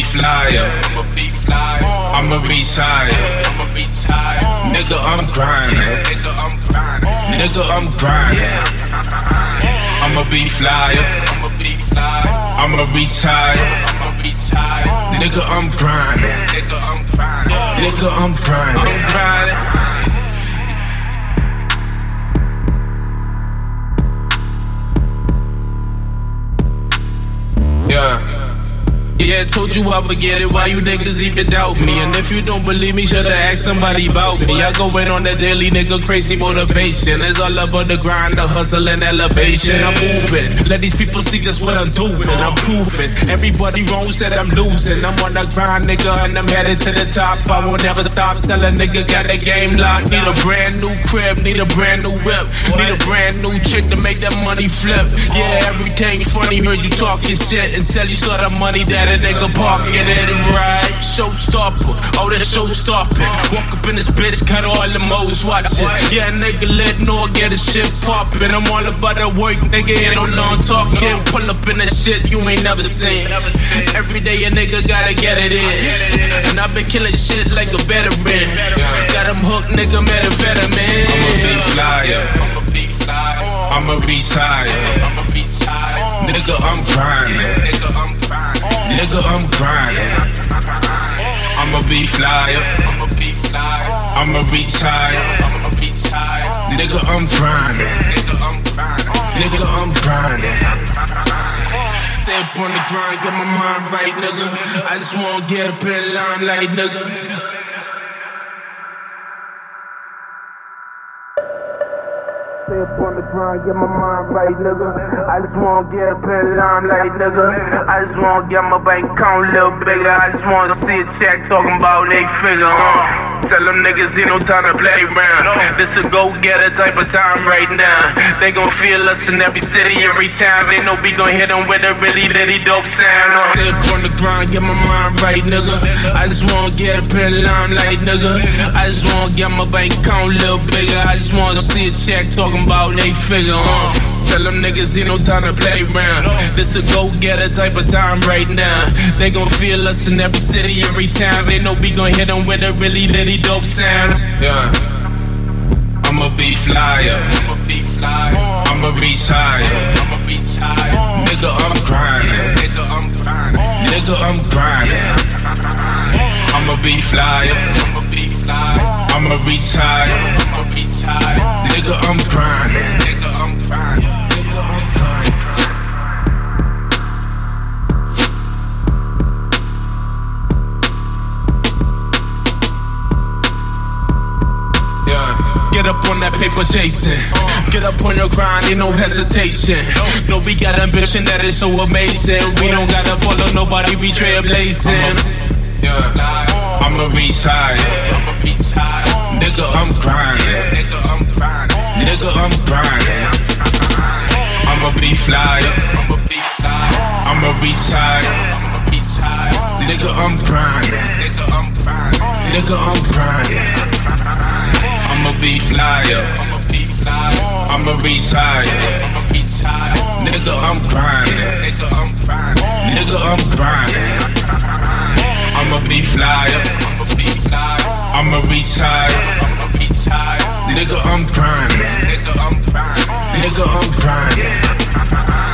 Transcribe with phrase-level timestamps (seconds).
[0.00, 0.64] flyer.
[0.88, 1.84] I'ma be flyer.
[2.16, 3.12] I'ma retire.
[3.76, 4.72] I'ma.
[4.72, 6.00] Nigga, I'm grinding.
[6.08, 7.12] Nigga, I'm grinding.
[7.36, 8.56] Nigga, I'm grinding.
[10.06, 11.04] I'ma be flyer.
[11.36, 11.76] I'ma be
[12.94, 13.68] retire.
[14.00, 14.88] I'ma retire.
[15.20, 16.40] Nigga, I'm grinding.
[16.54, 17.56] Nigga, I'm grinding.
[17.82, 18.32] Nigga, I'm
[19.12, 19.81] grinding.
[29.22, 30.50] Yeah, told you I would get it.
[30.50, 31.94] Why you niggas even doubt me?
[32.02, 34.58] And if you don't believe me, should've asked somebody about me.
[34.58, 37.22] I go in on that daily nigga crazy motivation.
[37.22, 39.78] It's all about the grind, the hustle, and elevation.
[39.78, 40.66] I'm moving.
[40.66, 42.26] Let these people see just what I'm doing.
[42.26, 43.14] I'm proving.
[43.30, 45.06] Everybody wrong said I'm losing.
[45.06, 47.38] I'm on the grind, nigga, and I'm headed to the top.
[47.46, 48.42] I will never stop.
[48.42, 50.10] Tell a nigga got the game locked.
[50.10, 53.86] Need a brand new crib, need a brand new whip, need a brand new chick
[53.86, 55.06] to make that money flip.
[55.30, 56.58] Yeah, everything funny.
[56.58, 60.88] Heard you talking shit until you saw the money that a nigga pocket it right.
[61.04, 63.20] Showstopper, oh that showstopping.
[63.52, 65.84] Walk up in this bitch, got all the modes watching.
[66.08, 68.48] Yeah, nigga, let no get a shit poppin'.
[68.48, 71.20] I'm all about that work, nigga, ain't no long talking.
[71.28, 73.28] Pull up in that shit you ain't never seen.
[73.92, 75.76] Every day a nigga gotta get it in.
[76.48, 78.48] And I've been killing shit like a veteran.
[79.12, 81.12] Got him hooked, nigga, methamphetamine.
[81.12, 82.24] I'ma flyer.
[82.40, 83.44] I'ma be flyer.
[83.76, 84.80] I'ma retire.
[85.04, 86.00] I'ma retire.
[86.32, 88.21] Nigga, I'm grinding.
[88.92, 90.12] Nigga, I'm grinding.
[90.20, 91.12] I'm grinding.
[91.62, 92.62] I'ma be flyer.
[94.20, 95.22] I'ma retire.
[96.76, 97.96] Nigga, I'm grinding.
[99.40, 100.58] Nigga, I'm grinding.
[102.22, 104.46] Stay on the grind, get my mind right, nigga.
[104.88, 107.51] I just wanna get up in line like nigga.
[112.72, 115.28] Stay up on the grind, get my mind right, nigga.
[115.28, 117.84] I just wanna get up in line like nigga.
[117.84, 120.08] I just wanna get my bank account a little bigger.
[120.08, 123.42] I just wanna see a check talking about eight figure, huh?
[123.52, 125.76] Tell them niggas ain't no time to play around.
[125.76, 128.40] This a go getter type of time right now.
[128.40, 130.72] They gon' feel us in every city, every town.
[130.72, 133.36] They know we gon' hit them with a really, really dope sound.
[133.36, 133.52] Uh.
[133.52, 135.76] Stay up on the grind, get my mind right, nigga.
[136.16, 138.40] I just wanna get up in line like nigga.
[138.72, 140.96] I just wanna get my bank account a little bigger.
[141.04, 143.90] I just wanna see a check talking about eight figure, huh?
[144.26, 146.24] Tell them niggas ain't no time to play around.
[146.56, 148.88] This a go getter type of time right now.
[149.18, 151.44] They gon' feel us in every city, every town.
[151.46, 154.16] They know we gon' hit them with a really, really dope sound.
[154.40, 154.72] Yeah.
[156.08, 157.20] I'ma be flyer.
[157.44, 158.36] I'ma be flyer.
[158.72, 159.68] I'ma retire.
[160.00, 160.96] I'ma retire.
[161.28, 162.48] Nigga, I'm grinding.
[162.56, 163.60] Nigga, I'm grinding.
[163.92, 165.08] Nigga, I'm grinding.
[166.56, 167.56] I'ma be flyer.
[167.84, 168.80] I'ma be flyer.
[169.12, 170.20] I'ma retire.
[170.52, 171.51] I'ma retire.
[171.72, 172.92] Nigga, I'm grinding.
[173.00, 174.08] Nigga, I'm grinding.
[174.32, 175.32] Nigga, I'm grinding.
[185.72, 187.18] Get up on that paper chasing.
[187.72, 189.80] Get up on your grind, ain't no hesitation.
[190.28, 192.44] No, we got ambition that is so amazing.
[192.60, 195.16] We don't gotta follow nobody, we trailblazing.
[196.84, 197.74] I'ma retire.
[198.14, 199.40] I'ma.
[199.40, 200.68] Nigga, I'm grinding.
[200.76, 201.51] Nigga, I'm grinding.
[202.22, 203.26] Nigga, I'm grinding.
[204.70, 205.74] I'ma be flyer.
[206.06, 206.38] I'ma be.
[207.26, 208.30] I'ma retire.
[208.62, 209.58] I'ma retire.
[209.82, 211.02] Nigga, I'm grinding.
[211.18, 212.22] Nigga, I'm grinding.
[212.54, 213.02] Nigga, I'm.
[215.10, 216.22] I'ma be flyer.
[217.74, 218.70] I'ma retire.
[220.22, 221.42] Nigga, I'm grinding.
[221.66, 222.62] Nigga, I'm grinding.
[222.94, 223.42] Nigga, I'm.
[225.58, 226.62] I'ma be flyer.
[226.70, 227.90] I'ma flyer.
[228.14, 229.10] I'ma retire.
[229.42, 230.51] I'ma retire.
[230.74, 232.00] Nigga, I'm grinding.
[232.08, 233.42] Nigga, I'm grinding.
[233.42, 235.51] Nigga, I'm grinding.